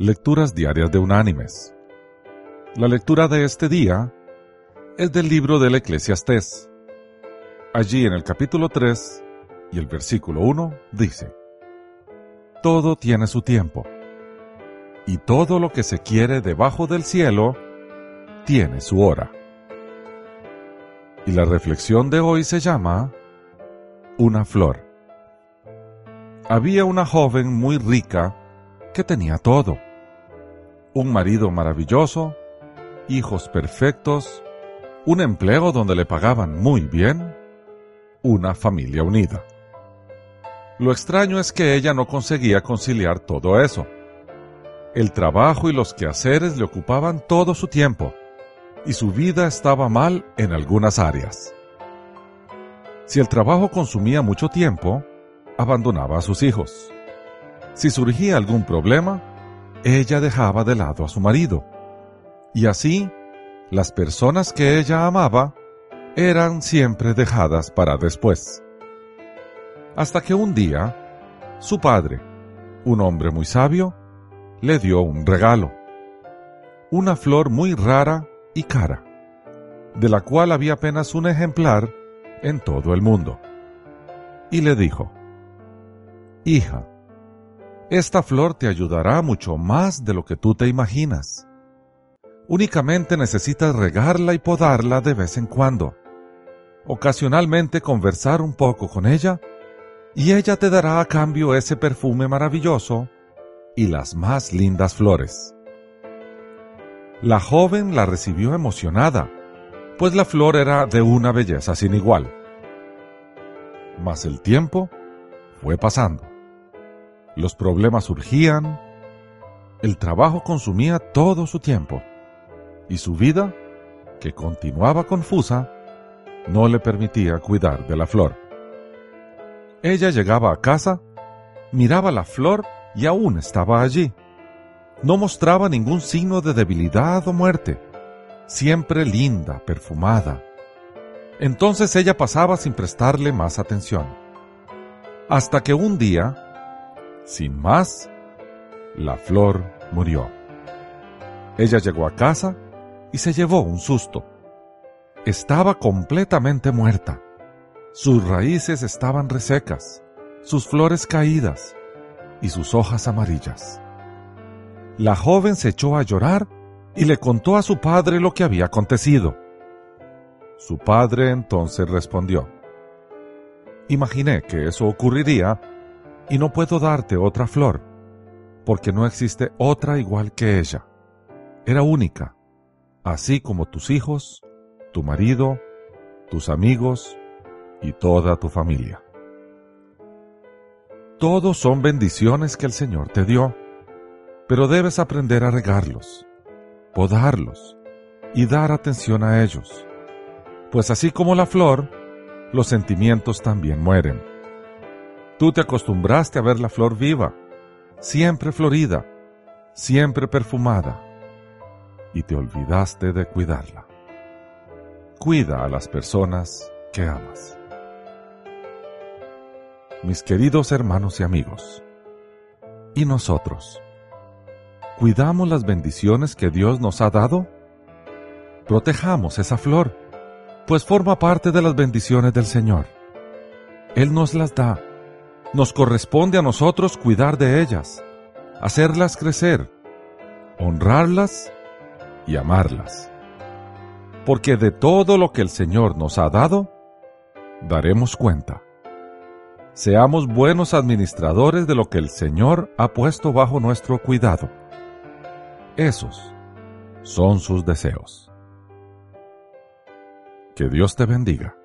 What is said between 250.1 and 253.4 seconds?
buenos administradores de lo que el Señor ha puesto